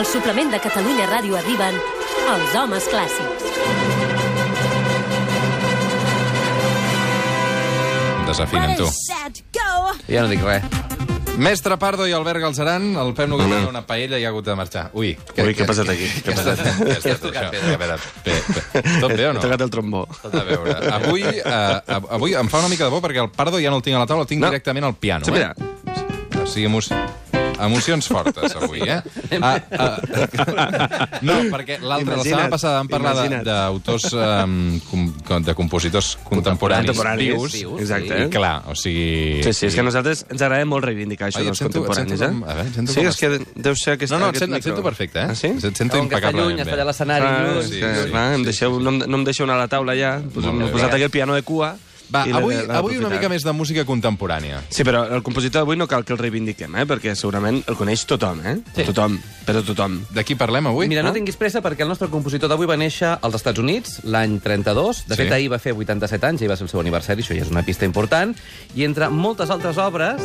[0.00, 1.74] Al suplement de Catalunya Ràdio arriben
[2.32, 3.48] els homes clàssics.
[8.30, 8.86] Desafinen tu.
[8.94, 9.42] set!
[10.08, 10.64] Ja no dic res.
[11.40, 14.54] Mestre Pardo i Albert Galzeran, el Pep Noguer tenia una paella i ha hagut de
[14.58, 14.86] marxar.
[14.98, 16.08] Ui, Ui, què ha passat aquí?
[16.24, 16.60] Què ha passat?
[16.60, 17.52] Què has Què has fet, tocat, això?
[17.54, 17.74] Pedro?
[17.76, 19.44] A veure, pe, pe, tot bé o He no?
[19.44, 20.02] tocat el trombó.
[20.24, 20.74] Tot a veure.
[20.98, 23.86] Avui, uh, avui em fa una mica de por perquè el Pardo ja no el
[23.86, 24.50] tinc a la taula, el tinc No.
[24.52, 25.24] directament al piano.
[25.28, 25.54] Sí, mira.
[25.56, 26.40] Eh?
[26.42, 26.80] O sigui, emo
[27.66, 29.00] emocions fortes, avui, eh?
[29.40, 29.96] Ah, ah,
[31.22, 34.54] no, perquè l'altra, la setmana passada vam parlar d'autors, um,
[34.88, 35.06] com,
[35.44, 38.20] de compositors contemporanis, Contemporanis, vius, vius, Exacte.
[38.24, 39.42] i clar, o sigui...
[39.44, 42.18] Sí, sí, és que a nosaltres ens agrada molt reivindicar això Ai, dels sento- contemporanis,
[42.18, 42.52] sento com- eh?
[42.52, 44.16] a veure, sento sí, com és que deu ser aquesta...
[44.16, 45.28] No, no, et aquest sento, et sento perfecte, eh?
[45.30, 45.52] Ah, sí?
[45.56, 46.90] Et sento Com que està lluny, impecablement està allà a bé.
[46.90, 47.28] l'escenari.
[47.28, 47.62] Ah, lluny.
[47.68, 50.46] sí, sí, sí, clar, em deixeu, no, em- deixeu anar a la taula ja, pues,
[50.46, 51.74] bé, m'he posat el piano de cua...
[52.10, 54.60] Va, i avui, avui una mica més de música contemporània.
[54.68, 56.86] Sí, però el compositor d'avui no cal que el reivindiquem, eh?
[56.90, 58.56] perquè segurament el coneix tothom, eh?
[58.74, 58.86] Sí.
[58.88, 59.14] Tothom,
[59.46, 60.00] però tothom.
[60.10, 60.88] De qui parlem avui?
[60.90, 64.40] Mira, no tinguis pressa perquè el nostre compositor d'avui va néixer als Estats Units l'any
[64.42, 65.04] 32.
[65.06, 65.22] De Sí.
[65.22, 67.50] fet, ahir va fer 87 anys, ahir va ser el seu aniversari, això ja és
[67.54, 68.34] una pista important.
[68.74, 70.20] I entre moltes altres obres...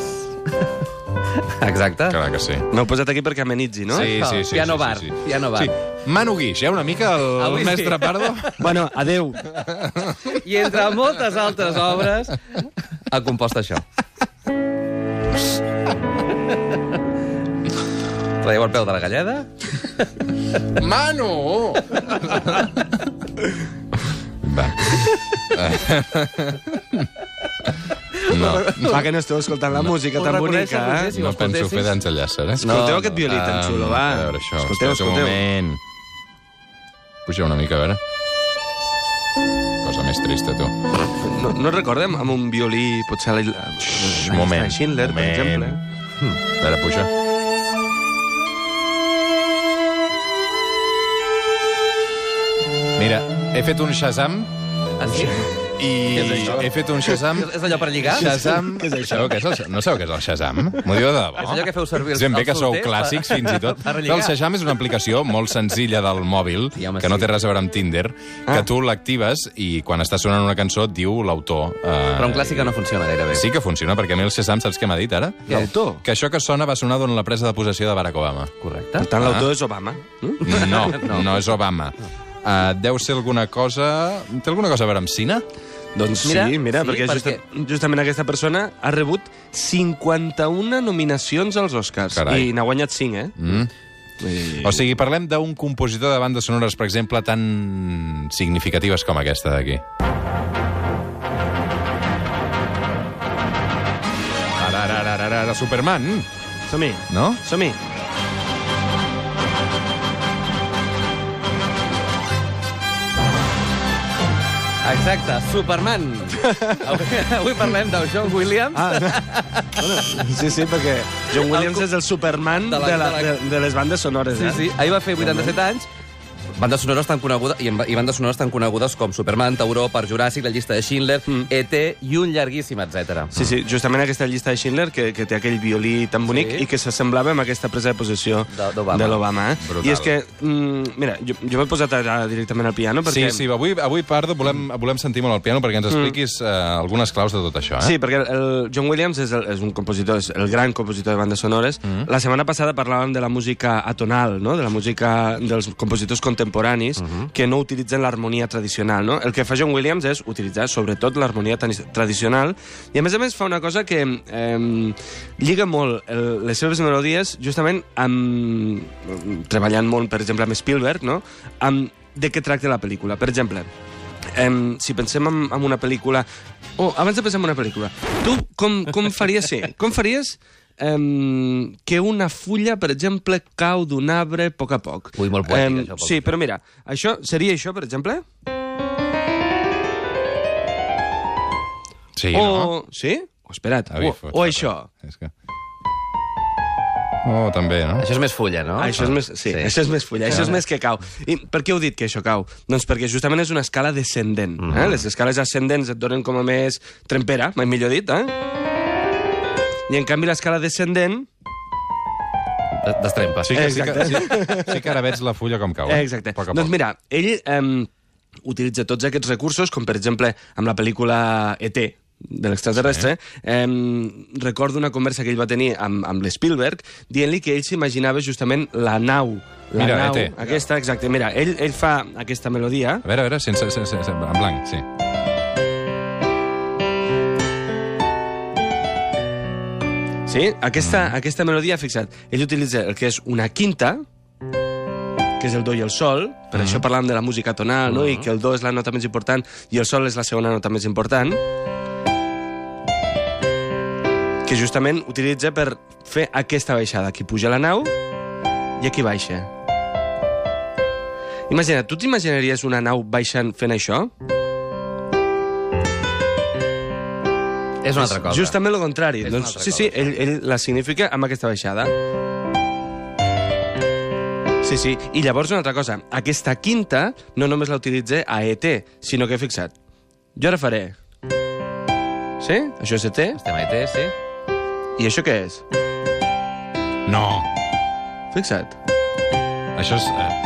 [1.62, 2.10] Exacte.
[2.10, 2.56] Clar que sí.
[2.74, 3.98] M'heu posat aquí perquè amenitzi, no?
[4.02, 4.56] Sí, sí, sí.
[4.58, 5.22] Piano sí, bar, sí, sí.
[5.26, 5.64] piano bar.
[5.64, 5.70] Sí.
[6.06, 7.72] Manu Guix, eh, una mica el, Avui el sí.
[7.72, 8.34] mestre Pardo.
[8.60, 9.32] Bueno, adeu.
[10.46, 12.30] I entre moltes altres obres
[13.12, 13.80] ha compost això.
[18.46, 19.36] Traieu el peu de la galleda?
[20.86, 21.74] Manu!
[24.56, 24.68] Va.
[28.36, 28.52] No,
[28.92, 31.12] Va, que no esteu escoltant la música tan bonica, eh?
[31.24, 32.58] no penso fer dansa llàcer, eh?
[32.60, 33.18] Escolteu No, aquest no.
[33.18, 34.06] violí tan xulo, va.
[34.14, 35.26] A veure això, escolteu, escolteu, un escolteu.
[35.26, 35.74] moment.
[37.26, 37.96] Puja una mica, a veure.
[39.86, 40.68] Cosa més trista, tu.
[41.42, 45.36] No, no recordem amb un violí, potser la, la, Xxt, la moment, Schindler, per moment.
[45.36, 45.72] exemple.
[46.30, 47.06] A veure, puja.
[53.00, 53.20] Mira,
[53.56, 54.40] he fet un Shazam
[55.02, 55.26] Ah, sí?
[55.80, 56.20] I
[56.66, 57.40] he fet un Shazam...
[57.54, 58.16] És allò per lligar?
[58.22, 58.74] Shazam...
[58.80, 59.10] Què és això?
[59.16, 60.62] Sabeu què és el, no sabeu què és el Shazam?
[60.72, 61.42] M'ho diu de debò?
[61.44, 63.82] És allò que feu servir els- ben bé que sou solters clàssics, fins i tot.
[63.96, 64.24] El.
[64.26, 67.52] Shazam és una aplicació molt senzilla del mòbil, Sí, home, que no té res a
[67.52, 68.06] veure amb Tinder,
[68.48, 71.76] que tu l'actives i quan està sonant una cançó et diu l'autor.
[71.84, 73.36] Eh, Però un clàssic no funciona gaire bé.
[73.40, 75.32] Sí que funciona, perquè a mi el Shazam saps què m'ha dit ara?
[75.52, 75.98] L'autor?
[76.06, 78.48] Que això que sona va sonar durant la presa de possessió de Barack Obama.
[78.64, 78.92] Correcte.
[78.98, 79.30] Per tant, Ah.
[79.30, 79.94] l'autor és Obama.
[80.22, 81.92] No, no, no és Obama.
[82.46, 84.22] Uh, deu ser alguna cosa...
[84.44, 85.40] Té alguna cosa a veure amb Cine?
[85.96, 89.26] Doncs Mira, sí, mira, sí, perquè, perquè- Justa, justament aquesta persona ha rebut
[89.56, 92.20] 51 nominacions als Oscars.
[92.20, 92.50] Carai.
[92.50, 93.30] I n'ha guanyat 5, eh?
[93.34, 93.66] Mm.
[94.20, 94.62] Dir...
[94.68, 99.80] O sigui, parlem d'un compositor de bandes sonores, per exemple, tan significatives com aquesta d'aquí.
[104.68, 106.24] Ara, ara, ara, ara, ara, Superman,
[106.70, 107.32] Som-hi, no?
[107.48, 107.95] som-hi.
[114.94, 116.04] Exacte, Superman.
[116.92, 117.06] avui,
[117.40, 118.76] avui parlem del John Williams.
[118.78, 119.00] Ah,
[119.82, 120.98] bueno, sí, sí, perquè
[121.34, 124.38] John Williams és el Superman de de, la- de de, la- de les bandes sonores,
[124.38, 124.54] Sí, eh?
[124.56, 124.72] sí.
[124.78, 125.88] Ahir va fer 87 anys.
[126.60, 130.44] Bandes sonores tan conegudes, i, i bandes sonores tan conegudes com Superman, Tauró, per Juràssic,
[130.46, 131.48] la llista de Schindler, Mm.
[131.50, 131.98] E.T.
[132.02, 133.26] i un llarguíssim, etc.
[133.30, 136.64] Sí, sí, justament aquesta llista de Schindler, que, que té aquell violí tan bonic Sí.
[136.64, 139.52] i que s'assemblava amb aquesta presa de possessió De- l'Obama.
[139.52, 139.58] Eh?
[139.84, 143.30] I és que, mm, mira, jo, jo m'he posat ara directament al piano perquè...
[143.32, 146.46] Sí, sí, avui, avui Pardo, volem, volem sentir molt al piano perquè ens expliquis eh,
[146.48, 147.88] algunes claus de tot això, eh?
[147.88, 151.18] Sí, perquè el John Williams és, el, és un compositor, és el gran compositor de
[151.20, 151.80] bandes sonores.
[151.84, 152.08] Mm.
[152.12, 154.56] La setmana passada parlàvem de la música atonal, no?
[154.56, 157.32] de la música dels compositors contemporanis Mm-hmm.
[157.34, 159.06] que no utilitzen l'harmonia tradicional.
[159.06, 159.20] No?
[159.22, 162.56] El que fa John Williams és utilitzar sobretot l'harmonia tradicional
[162.94, 164.94] i a més a més fa una cosa que eh,
[165.40, 168.84] lliga molt el, les seves melodies justament amb,
[169.50, 171.22] treballant molt, per exemple, amb Spielberg, no?
[171.60, 173.20] amb de què tracta la pel·lícula.
[173.20, 173.66] Per exemple,
[174.36, 176.26] Em, si pensem en, en una pel·lícula...
[176.78, 177.88] Oh, abans de pensar en una pel·lícula,
[178.26, 180.36] tu com, com faries, sí, com faries
[180.78, 185.12] em, que una fulla, per exemple, cau d'un arbre a poc a poc?
[185.18, 186.08] Ui, molt poètic, Em, això.
[186.08, 188.22] Sí, però mira, això seria això, per exemple?
[192.16, 192.44] Sí, o...
[192.44, 192.86] no?
[192.92, 193.18] Sí?
[193.46, 193.92] Oh, espera't.
[194.02, 194.90] O, o això.
[195.06, 195.30] És que...
[197.26, 197.98] Oh, també, no?
[198.04, 198.76] Això és més fulla, no?
[198.86, 199.54] Això és més, sí, sí.
[199.58, 201.00] això és més fulla, això és més que cau.
[201.26, 202.46] I per què heu dit que això cau?
[202.70, 204.60] Doncs perquè justament és una escala descendent.
[204.60, 204.70] Mm.
[204.72, 204.86] -hmm.
[204.86, 204.92] eh?
[204.94, 206.78] Les escales ascendents et donen com a més
[207.08, 208.65] trempera, mai millor dit, eh?
[209.92, 211.26] I en canvi l'escala descendent...
[212.86, 213.44] De- Destrempa.
[213.44, 214.16] Sí que, sí, que, sí,
[214.74, 215.90] sí que ara veig la fulla com cau.
[215.90, 216.02] eh?
[216.06, 216.34] Exacte.
[216.38, 216.72] Poc Doncs poc.
[216.74, 217.62] mira, ell eh,
[218.46, 221.20] utilitza tots aquests recursos, com per exemple amb la pel·lícula
[221.60, 221.86] E.T.,
[222.16, 223.42] de l'extraterrestre, sí.
[223.44, 223.66] eh,
[224.40, 226.80] recordo una conversa que ell va tenir amb, amb l'Spielberg,
[227.12, 229.36] dient-li que ell s'imaginava justament la nau,
[229.74, 230.32] la Mira, nau, ET.
[230.46, 231.10] aquesta, exacte.
[231.12, 234.64] Mira, ell, ell fa aquesta melodia, A veure, a veure, sense, sense, sense, en blanc,
[234.72, 234.80] sí.
[240.36, 240.52] Sí?
[240.62, 241.16] Aquesta, mm.
[241.16, 243.96] aquesta melodia, fixa't, ell utilitza el que és una quinta,
[245.40, 246.66] que és el do i el sol, per Mm.
[246.66, 248.04] això parlàvem de la música tonal, no?
[248.08, 250.52] i que el do és la nota més important i el sol és la segona
[250.52, 251.32] nota més important,
[254.46, 257.10] que justament utilitza per fer aquesta baixada.
[257.10, 259.42] Aquí puja la nau i aquí baixa.
[261.50, 264.10] Imagina't, tu t'imaginaries una nau baixant fent això?
[267.86, 268.36] És una altra cosa.
[268.40, 269.22] Justament el contrari.
[269.22, 270.02] És una Doncs, altra sí, sí, cosa.
[270.02, 271.86] ell, ell la significa amb aquesta baixada.
[274.66, 274.98] Sí, sí.
[275.14, 276.00] I llavors una altra cosa.
[276.12, 278.66] Aquesta quinta no només la utilitza a ET,
[279.00, 279.76] sinó que, fixa't,
[280.36, 280.84] jo ara faré...
[282.46, 282.58] Sí?
[282.82, 283.20] Això és ET?
[283.38, 284.04] Estem a ET, sí?
[285.02, 285.60] I això què és?
[287.14, 287.22] No,
[288.34, 288.74] Fixa't.
[289.78, 290.10] això és...
[290.10, 290.42] Eh,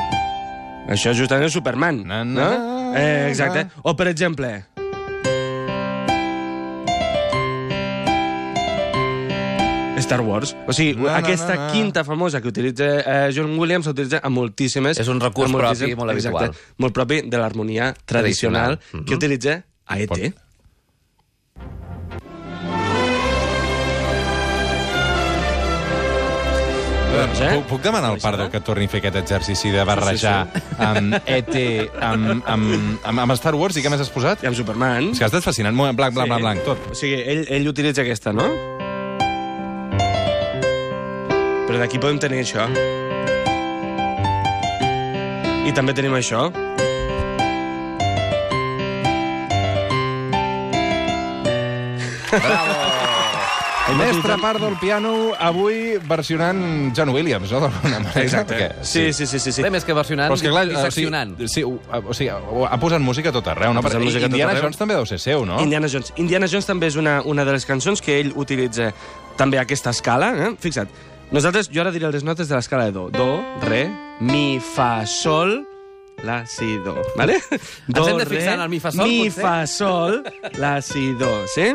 [0.90, 2.04] Això justament és Superman.
[2.10, 2.44] Na, no?
[2.50, 3.68] na, Eh, exacte.
[3.84, 4.50] O, per exemple...
[10.10, 10.56] Star Wars.
[10.68, 11.72] O sigui, na, aquesta na, na.
[11.72, 14.98] quinta famosa que utilitza eh, John Williams s'utilitza a moltíssimes...
[15.00, 16.50] És un recurs propi molt habitual.
[16.50, 19.06] Exacte, molt propi de l'harmonia tradicional, Tradicional.
[19.06, 20.10] que utilitza a E ET.
[20.10, 20.46] Pot-
[27.10, 27.54] Doncs, eh?
[27.58, 30.36] Puc, puc demanar al Pardo que torni a fer aquest exercici de barrejar
[30.92, 31.56] amb ET,
[32.06, 34.46] amb, amb, amb, amb Star Wars i què més has posat?
[34.46, 35.10] I amb Superman...
[35.16, 35.76] És que ha estat fascinant.
[35.76, 36.36] Molt blanc, blanc, Sí.
[36.36, 36.92] blanc, blanc, tot.
[36.94, 38.46] O sigui, ell, ell utilitza aquesta, no?
[41.70, 42.66] Però d'aquí podem tenir això.
[45.70, 46.48] I també tenim això.
[53.90, 57.60] El mestre Pardo al piano, avui versionant John Williams, no?
[57.64, 58.22] D'alguna manera.
[58.22, 58.54] Exacte.
[58.54, 59.52] Perquè- Sí, sí, sí, sí.
[59.52, 59.64] sí.
[59.64, 61.34] Bé, més que versionant, és que, clar, disseccionant.
[61.34, 63.82] o sigui, sí, o sigui, ha posat música a tot arreu, no?
[63.82, 64.64] Perquè música a tot Indiana arreu.
[64.68, 65.60] Jones també deu ser seu, no?
[65.60, 66.14] Indiana Jones.
[66.18, 68.94] Indiana Jones també és una, una de les cançons que ell utilitza
[69.38, 70.30] també aquesta escala.
[70.38, 70.52] Eh?
[70.60, 70.88] Fixa't,
[71.32, 73.10] nosaltres, jo ara diré les notes de l'escala de do.
[73.14, 73.30] Do,
[73.68, 73.86] re,
[74.22, 75.60] mi, fa, sol,
[76.26, 76.98] la, si, do.
[77.20, 77.40] Vale?
[77.88, 79.44] Do, hem de fixar en el mi, fa, sol, Mi, potser?
[79.46, 80.24] fa, sol,
[80.60, 81.32] la, si, do.
[81.56, 81.74] Sí?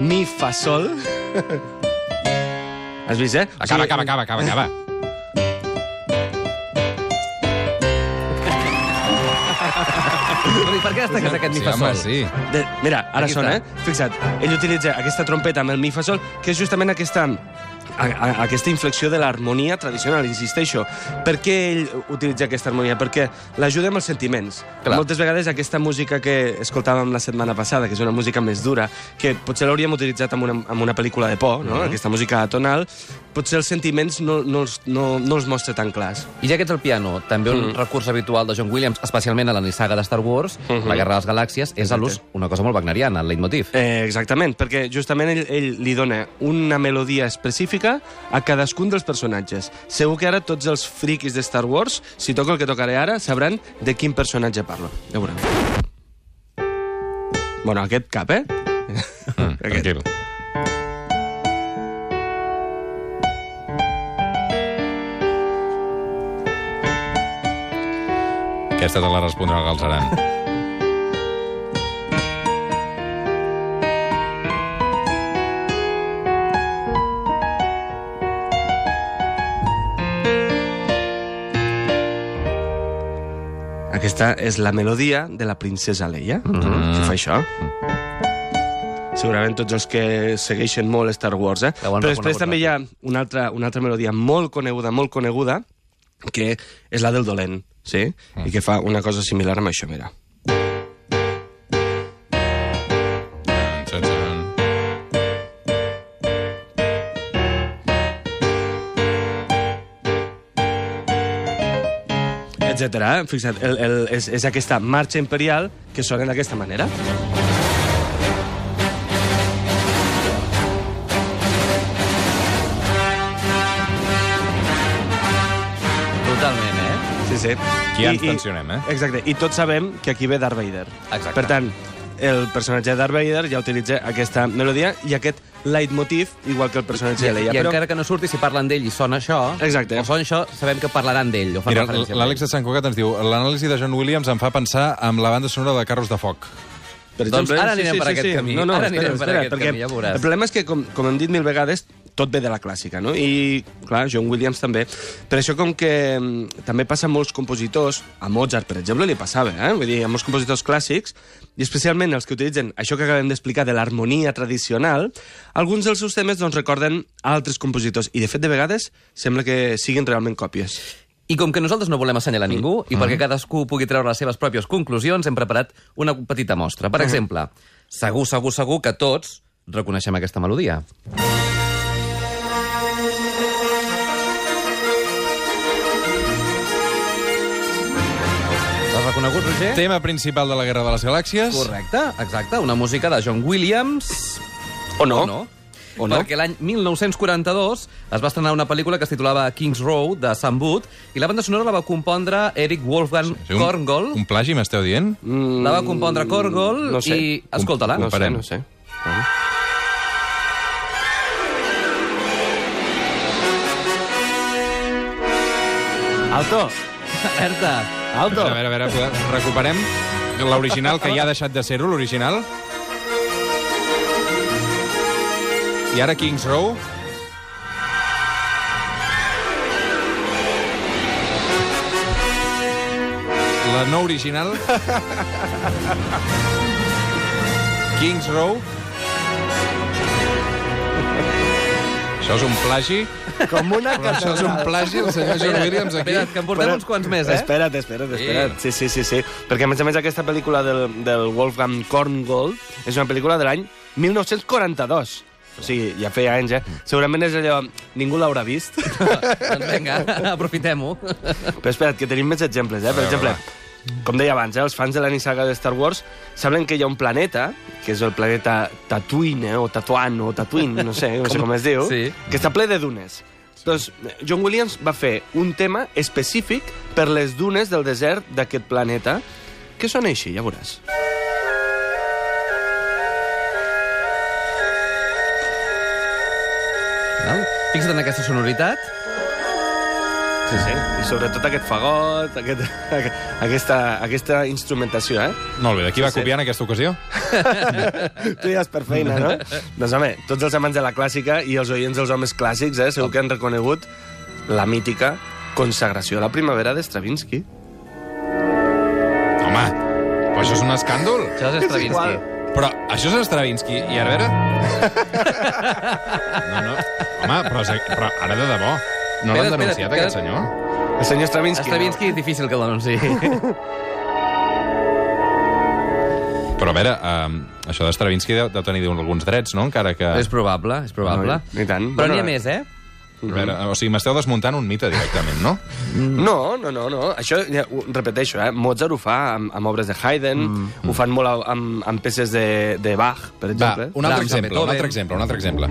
[0.00, 0.90] Mi, fa, sol.
[3.08, 3.48] Has vist, eh?
[3.58, 4.87] Acaba, acaba, acaba, acaba, acaba.
[10.88, 12.02] Per què destaques aquest mi Sí, fa home, sol?
[12.02, 12.18] sí.
[12.54, 13.76] De, mira, ara Aquí sona, està.
[13.78, 13.84] eh?
[13.86, 17.26] Fixa't, ell utilitza aquesta trompeta amb el mi fa sol, que és justament aquesta
[17.96, 20.84] a, a, aquesta inflexió de l'harmonia tradicional, insisteixo.
[21.24, 22.98] Per què ell utilitza aquesta harmonia?
[23.00, 24.62] Perquè l'ajuda amb els sentiments.
[24.84, 24.98] Clar.
[24.98, 28.88] Moltes vegades aquesta música que escoltàvem la setmana passada, que és una música més dura,
[29.18, 31.82] que potser l'hauríem utilitzat en una, en una pel·lícula de por, no?
[31.84, 32.86] aquesta música tonal,
[33.34, 36.26] potser els sentiments no, no, els, no, no els mostra tan clars.
[36.42, 39.56] I ja que ets el piano, també un recurs habitual de John Williams, especialment a
[39.56, 42.66] la nissaga de Star Wars, La Guerra de les Galàxies, és a l'ús una cosa
[42.66, 43.70] molt wagneriana, el leitmotiv.
[43.78, 49.70] Eh, exactament, perquè justament ell, ell li dona una melodia específica a cadascun dels personatges.
[49.86, 53.18] Segur que ara tots els friquis de Star Wars, si toco el que tocaré ara,
[53.20, 54.90] sabran de quin personatge parlo.
[55.12, 55.36] Ja veurem.
[57.64, 58.44] Bueno, aquest cap, eh?
[58.48, 60.02] Mm, tranquil.
[68.78, 70.37] Aquesta te la respondrà el Galzeran.
[83.98, 86.92] Aquesta és la melodia de la princesa Leia, mm -hmm.
[86.94, 87.36] que fa això.
[89.16, 91.72] Segurament tots els que segueixen molt Star Wars, eh?
[91.82, 95.64] Però després també hi ha una altra, una altra melodia molt coneguda, molt coneguda,
[96.32, 96.56] que
[96.90, 98.14] és la del dolent, sí?
[98.46, 100.12] I que fa una cosa similar amb això, mira.
[112.78, 113.18] Etcètera.
[113.18, 113.26] Eh?
[113.30, 116.86] Fixa't, el, el, és, és aquesta marxa imperial que sona d'aquesta manera.
[126.28, 126.96] Totalment, eh?
[127.28, 127.54] Sí, sí.
[127.58, 128.80] Aquí ja ens tensionem, eh?
[128.94, 130.86] Exacte, i tots sabem que aquí ve Darth Vader.
[131.10, 131.34] Exacte.
[131.34, 131.72] Per tant,
[132.20, 136.84] el personatge de Darth Vader ja utilitza aquesta melodia i aquest leitmotiv, igual que el
[136.84, 137.54] personatge I, de Leia.
[137.54, 139.98] I encara que no surti, si parlen d'ell i sona això, Exacte.
[139.98, 143.68] o sona això, sabem que parlaran d'ell, Mira, l'Àlex de Sant Cugat ens diu l'anàlisi
[143.70, 146.46] de John Williams em fa pensar amb la banda sonora de Carros de Foc.
[147.18, 148.54] Per Doncs ara anirem per aquest camí.
[148.54, 150.14] No, no, Ara espera, anirem per espera, aquest perquè camí, ja veuràs.
[150.14, 151.82] El problema és que, com, com hem dit mil vegades,
[152.18, 153.14] tot ve de la clàssica, no?
[153.14, 154.84] I, clar, John Williams també.
[155.30, 159.16] Per això, com que mm, també passa a molts compositors, a Mozart, per exemple, li
[159.18, 159.72] passava, eh?
[159.78, 161.14] Vull dir, a molts compositors clàssics,
[161.56, 165.10] i especialment els que utilitzen això que acabem d'explicar de l'harmonia tradicional,
[165.58, 169.76] alguns dels seus temes doncs, recorden altres compositors, i de fet, de vegades, sembla que
[169.78, 170.78] siguin realment còpies.
[171.28, 174.40] I com que nosaltres no volem assenyalar ningú, i perquè cadascú pugui treure les seves
[174.40, 176.88] pròpies conclusions, hem preparat una petita mostra.
[176.88, 177.50] Per exemple,
[177.92, 180.80] segur, segur, segur que tots reconeixem aquesta melodia.
[181.12, 181.57] L'has
[189.08, 189.74] reconegut, Roger?
[189.74, 191.54] Tema principal de la Guerra de les Galàxies.
[191.56, 192.58] Correcte, exacte.
[192.58, 194.40] Una música de John Williams...
[194.98, 195.22] O no.
[195.22, 195.38] O no.
[195.98, 196.18] O no.
[196.20, 200.60] Perquè l'any 1942 es va estrenar una pel·lícula que es titulava King's Road, de Sam
[200.62, 204.14] Wood, i la banda sonora la va compondre Eric Wolfgang Sí, un, Korngold.
[204.14, 205.16] Un plagi, m'esteu dient?
[205.22, 207.16] Mm, La va compondre Korngold no sé.
[207.18, 207.30] i...
[207.50, 207.98] Escolta-la.
[207.98, 208.62] No sé, no sé.
[216.32, 216.68] Alto!
[217.38, 217.97] Alerta.
[218.16, 218.46] Alto!
[218.46, 219.76] A veure, a veure, podem- recuperem
[220.38, 222.40] l'original, que ja ha deixat de ser-ho, l'original.
[225.96, 226.76] I ara Kings Row.
[233.74, 234.52] La no original.
[238.00, 238.58] Kings Row.
[242.28, 242.96] Això és un plagi.
[243.48, 246.12] Com una Però això és un plagi, el senyor John Williams aquí.
[246.12, 247.38] Espera't, que en portem uns quants més, eh?
[247.38, 248.58] Espera't, espera't, espera't.
[248.60, 249.22] Sí, sí, sí, sí.
[249.48, 253.48] Perquè, a més a més, aquesta pel·lícula del, del Wolfgang Korngold és una pel·lícula de
[253.48, 253.64] l'any
[253.96, 255.14] 1942.
[255.56, 256.76] O sigui, ja feia anys, eh?
[256.84, 257.62] Segurament és allò...
[257.96, 258.76] Ningú l'haurà vist.
[259.48, 260.02] doncs vinga,
[260.34, 260.98] aprofitem-ho.
[261.00, 262.92] Però espera't, que tenim més exemples, eh?
[262.92, 263.32] Per exemple,
[264.04, 264.62] com deia abans, eh?
[264.64, 266.04] els fans de la saga de Star Wars
[266.34, 267.52] saben que hi ha un planeta,
[267.84, 269.56] que és el planeta Tatooine, eh?
[269.56, 272.12] o Tatuan, o Tatooine, no sé, no sé com es diu, Sí.
[272.30, 273.22] que està ple de dunes.
[273.64, 273.90] Doncs
[274.24, 276.64] John Williams va fer un tema específic
[276.94, 279.18] per les dunes del desert d'aquest planeta,
[279.78, 280.78] que sona així, ja veuràs.
[287.72, 288.80] Fixa't en aquesta sonoritat.
[290.48, 290.72] Sí, sí.
[290.72, 292.62] I sobretot aquest fagot, aquest,
[293.44, 295.32] aquesta, aquesta instrumentació, eh?
[295.64, 296.94] Molt bé, de qui va Sí, copiar en aquesta ocasió?
[298.42, 299.34] Tu ja és per feina, no?
[299.76, 302.88] doncs, home, tots els amants de la clàssica i els oients dels homes clàssics, eh,
[302.96, 303.84] segur que han reconegut
[304.48, 305.14] la mítica
[305.58, 307.42] consagració a la primavera de Stravinsky.
[309.44, 309.64] Home,
[310.32, 311.24] però això és un escàndol.
[311.36, 312.18] Això és Stravinsky.
[312.56, 314.26] Però això és Stravinsky, i ara, a veure...
[316.48, 316.72] No, no,
[317.26, 318.72] home, però, però ara de debò,
[319.24, 320.38] no l'han denunciat, que- aquest senyor?
[320.98, 321.68] El senyor Stravinsky.
[321.70, 322.98] Stravinsky és difícil que l'anunciï.
[326.58, 327.36] Però a veure, um,
[327.70, 330.08] això de Stravinsky deu, deu tenir alguns drets, no?, encara que...
[330.18, 331.38] és probable, és probable.
[331.38, 331.92] No, i tant.
[331.94, 332.64] Però n'hi ha més, eh?
[333.18, 335.56] A veure, o sigui, m'esteu desmuntant un mite directament, no?
[335.94, 336.18] No.
[336.28, 337.00] no, no, no, no.
[337.18, 338.50] Això, ja, ho repeteixo, eh?
[338.54, 340.86] Mozart ho fa amb, amb obres de Haydn, mm.
[340.90, 342.44] ho fan molt a- amb, amb peces de,
[342.82, 343.88] de Bach, per Va, exemple.
[343.94, 345.70] un altre Brahms, exemple, un altre exemple, un altre exemple.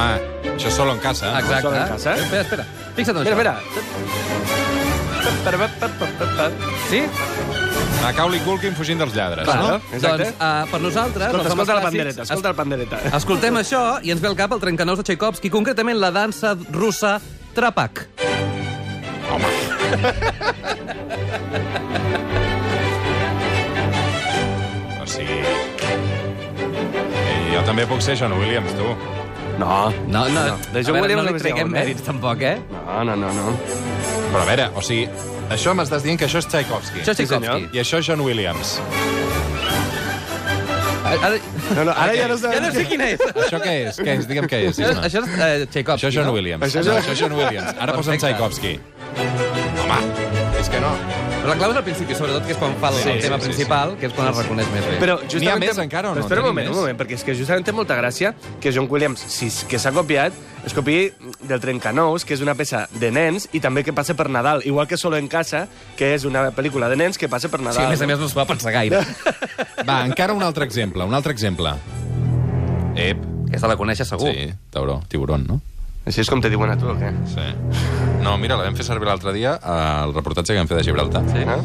[0.00, 0.20] Home,
[0.56, 1.26] això és solo en casa.
[1.38, 1.62] Exacte.
[1.62, 2.10] Sol en casa.
[2.16, 2.64] Espera, espera.
[2.96, 3.80] Fixa't en Espera, això.
[5.40, 5.68] espera.
[6.90, 7.00] Sí?
[8.00, 9.66] Macaulay Culkin fugint dels lladres, Claro.
[9.68, 9.74] no?
[9.92, 10.24] Exacte.
[10.24, 11.26] Doncs, uh, per nosaltres...
[11.26, 12.96] Escolta, els homes escolta la pandereta, escolta la pandereta.
[13.04, 16.56] es- Escoltem això i ens ve al cap el trencanous de Tchaikovsky, concretament la dansa
[16.72, 17.20] russa
[17.54, 18.06] Trapak.
[19.30, 19.46] Home.
[25.02, 25.40] o sigui...
[27.30, 28.92] I jo també puc ser John Williams, tu.
[29.58, 31.64] No, No, no, De a John Williams no li eh?
[31.64, 32.58] mèrits, tampoc, eh?
[32.70, 33.32] no, no, no.
[33.32, 33.56] no.
[34.30, 35.08] Però a veure, o sigui,
[35.50, 37.00] això m'estàs dient que això és Tchaikovsky.
[37.02, 37.68] Això és Sí, Tchaikovsky.
[37.76, 38.78] I això és John Williams.
[41.10, 41.36] Ara,
[41.74, 43.20] No, no, ara ja no ja no sé quina és.
[43.34, 43.98] Això què és?
[43.98, 44.26] Què és?
[44.30, 44.78] Digue'm què és.
[44.78, 45.04] Això, Isma.
[45.06, 46.32] això és uh, Tchaikovsky, Això és John no?
[46.38, 46.62] Williams.
[46.66, 47.74] Això és- és, això és John Williams.
[47.78, 48.18] Ara posa'm.
[48.18, 48.72] Tchaikovsky.
[49.82, 50.00] Home,
[50.60, 50.92] és que no.
[51.40, 53.22] Però la clau és al principi, sobretot, que és quan fa el, Sí, el sí,
[53.24, 54.98] tema sí, principal, que és quan es reconeix més bé.
[55.00, 56.18] Però N'hi ha més encara o no?
[56.20, 56.74] Però espera un moment, més?
[56.76, 59.80] un moment, perquè és que justament té molta gràcia que John Williams, si és que
[59.80, 60.36] s'ha copiat,
[60.68, 61.06] es copiï
[61.48, 64.86] del Trencanous, que és una peça de nens, i també que passa per Nadal, igual
[64.86, 65.64] que Solo en casa,
[65.96, 67.86] que és una pel·lícula de nens que passa per Sí, Nadal.
[67.86, 69.00] a més a més no s'ho va pensar gaire.
[69.88, 71.72] Va, encara un altre exemple, un altre exemple.
[73.00, 73.16] Ep,
[73.48, 74.28] Aquesta la coneixes segur.
[74.28, 75.60] sí, tauró, tiburon, no?
[76.08, 77.10] Així és com te diuen a tu, o què?
[77.28, 77.44] Sí.
[78.24, 81.22] No, mira, la vam fer servir l'altre dia al reportatge que vam fer de Gibraltar.
[81.28, 81.42] Sí.
[81.44, 81.58] Eh?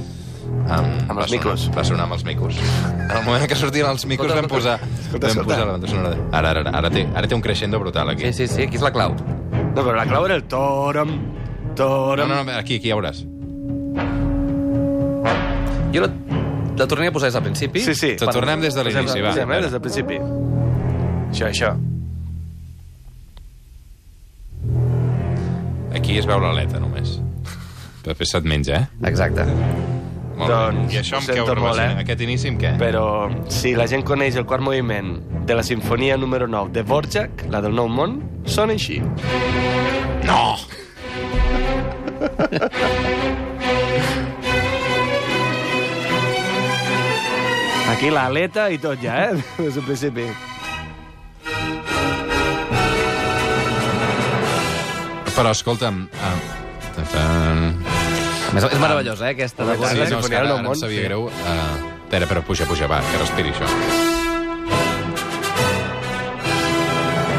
[0.65, 1.69] Amb, Amb els sonar- micos.
[1.75, 2.57] Va sonar amb els micos.
[2.59, 4.75] En el moment en què sortien els micos vam posar...
[4.81, 5.47] Escolta, vam escolta.
[5.53, 6.09] posar la banda sonora.
[6.15, 8.27] de- Ara, ara, ara, té, ara té un crescendo brutal, aquí.
[8.33, 9.15] Sí, sí, sí, aquí és la clau.
[9.15, 12.29] No, però la clau era el toram, No, toram...
[12.29, 13.23] no, no, aquí, aquí ja veuràs.
[15.95, 16.09] Jo la,
[16.77, 17.81] la tornaria a posar des del principi.
[17.87, 18.13] Sí, sí.
[18.19, 19.31] Te tornem des de l'inici, va.
[19.35, 20.19] Eh, des del principi.
[21.31, 21.73] Això, això.
[26.05, 27.15] Aquí es veu l'aleta, només.
[28.05, 29.07] Després se't menja, eh?
[29.09, 29.41] Exacte.
[30.37, 30.93] Molt Doncs, bé.
[30.93, 31.95] I això amb què ho molt, relacionem?
[31.97, 32.03] eh?
[32.03, 32.73] Aquest inici amb què?
[32.77, 33.05] Però
[33.49, 35.15] si la gent coneix el quart moviment
[35.49, 38.99] de la sinfonia número 9 de Dvorak, la del Nou Món, sona així.
[40.29, 40.43] No!
[47.95, 49.39] Aquí l'aleta i tot ja, eh?
[49.63, 50.25] Des del principi.
[55.35, 56.05] Però escolta'm...
[56.15, 57.73] Uh, tan...
[58.55, 59.65] És, és meravellós, eh, aquesta.
[59.67, 61.07] De Home, Sí, no, és que ara, ara em sabia sí.
[61.09, 61.25] greu.
[61.27, 63.67] Uh, espera, però puja, puja, va, que respiri això.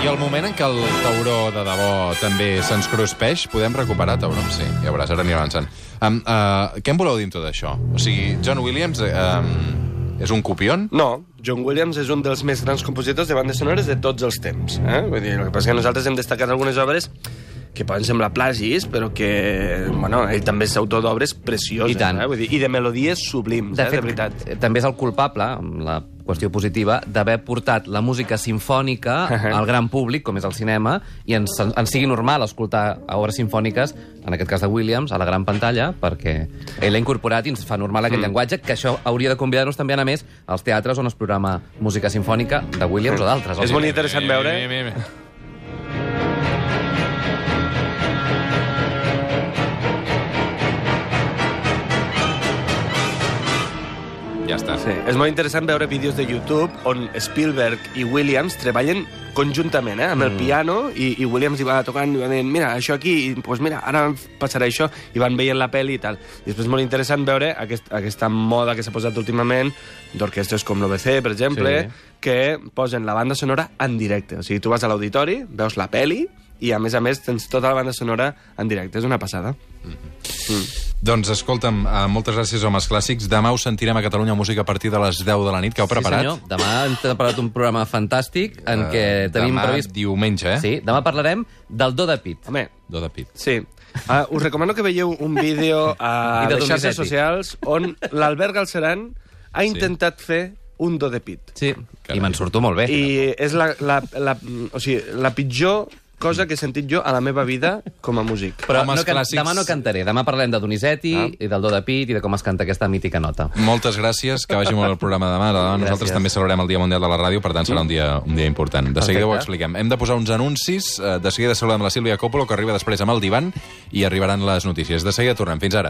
[0.04, 0.76] I el moment en què el
[1.06, 1.88] tauró de debò
[2.20, 4.44] també se'ns cruspeix, podem recuperar tauró?
[4.52, 5.72] Sí, ja veuràs, ara anirà avançant.
[5.96, 7.78] Um, uh, què en voleu dir amb tot això?
[7.96, 9.50] O sigui, John Williams um,
[10.20, 10.90] és un copion?
[10.92, 14.36] No, John Williams és un dels més grans compositors de bandes sonores de tots els
[14.44, 14.78] temps.
[14.84, 15.02] Eh?
[15.08, 17.08] Vull dir, el que passa és que nosaltres hem destacat algunes obres
[17.76, 22.22] que poden semblar plagis, però que, bueno, ell també és autor d'obres precioses, I tant.
[22.22, 22.28] Eh?
[22.30, 23.90] Vull dir, i de melodies sublims, De eh?
[23.92, 24.44] fet, de veritat.
[24.62, 29.14] també és el culpable, amb la qüestió positiva, d'haver portat la música sinfònica
[29.52, 33.94] al gran públic, com és el cinema, i ens, ens sigui normal escoltar obres sinfòniques,
[34.26, 36.34] en aquest cas de Williams, a la gran pantalla, perquè
[36.80, 38.26] ell l'ha incorporat i ens fa normal aquest mm.
[38.26, 41.60] llenguatge, que això hauria de convidar-nos també a anar més als teatres on es programa
[41.78, 43.62] música sinfònica de Williams o d'altres.
[43.62, 44.56] És molt interessant veure...
[44.56, 45.25] Mira, mira, mira.
[54.46, 54.76] Ja està.
[54.78, 59.00] Sí, és molt interessant veure vídeos de YouTube on Spielberg i Williams treballen
[59.36, 62.70] conjuntament, eh, amb el piano, i, i Williams hi va tocant i va dient, mira,
[62.78, 64.06] això aquí, i, pues mira, ara
[64.40, 66.16] passarà això, i van veient la pel·li i tal.
[66.44, 69.74] I després és molt interessant veure aquest, aquesta moda que s'ha posat últimament
[70.14, 72.10] d'orquestres com l'OBC, per exemple, Sí.
[72.20, 72.38] que
[72.72, 74.38] posen la banda sonora en directe.
[74.38, 76.22] O sigui, tu vas a l'auditori, veus la pel·li,
[76.60, 78.98] i a més a més tens tota la banda sonora en directe.
[78.98, 79.54] És una passada.
[81.06, 83.28] Doncs escolta'm, uh, moltes gràcies, homes clàssics.
[83.30, 85.74] Demà us sentirem a Catalunya Música a partir de les 10 de la nit.
[85.76, 86.22] Que heu preparat?
[86.24, 86.48] Sí, senyor.
[86.50, 89.92] Demà hem preparat un programa fantàstic en Eh, què tenim demà, previst...
[89.92, 90.60] diumenge, eh?
[90.62, 92.38] Sí, demà parlarem del do de pit.
[92.48, 93.28] Home, Do de pit.
[93.34, 93.58] Sí.
[94.08, 99.08] Uh, us recomano que veieu un vídeo a de les xarxes socials on l'Albert Galceran
[99.52, 101.40] ha intentat fer un do de pit.
[101.56, 101.70] Sí,
[102.02, 102.18] Carai.
[102.18, 102.84] i me'n surto molt bé.
[102.92, 104.34] I és la, la, la,
[104.72, 105.88] o sigui, la pitjor
[106.18, 108.66] cosa que he sentit jo a la meva vida com a músic.
[108.66, 109.16] Però Homes no can...
[109.16, 110.04] clàssics- demà no cantaré.
[110.04, 111.28] Demà parlem de Donizetti Ah.
[111.38, 113.50] i del do de pit i de com es canta aquesta mítica nota.
[113.56, 115.52] Moltes gràcies, que vagi molt el programa demà.
[115.52, 116.14] demà nosaltres Gràcies.
[116.14, 118.46] també celebrem el Dia Mundial de la Ràdio, per tant serà un dia, un dia
[118.46, 118.88] important.
[118.88, 119.52] De seguida ho Perfecte.
[119.52, 119.76] expliquem.
[119.76, 123.00] Hem de posar uns anuncis, eh, de seguida saludem la Sílvia Coppolo, que arriba després
[123.00, 123.52] amb el divan,
[123.92, 125.04] i arribaran les notícies.
[125.04, 125.60] De seguida tornem.
[125.60, 125.84] Fins ara.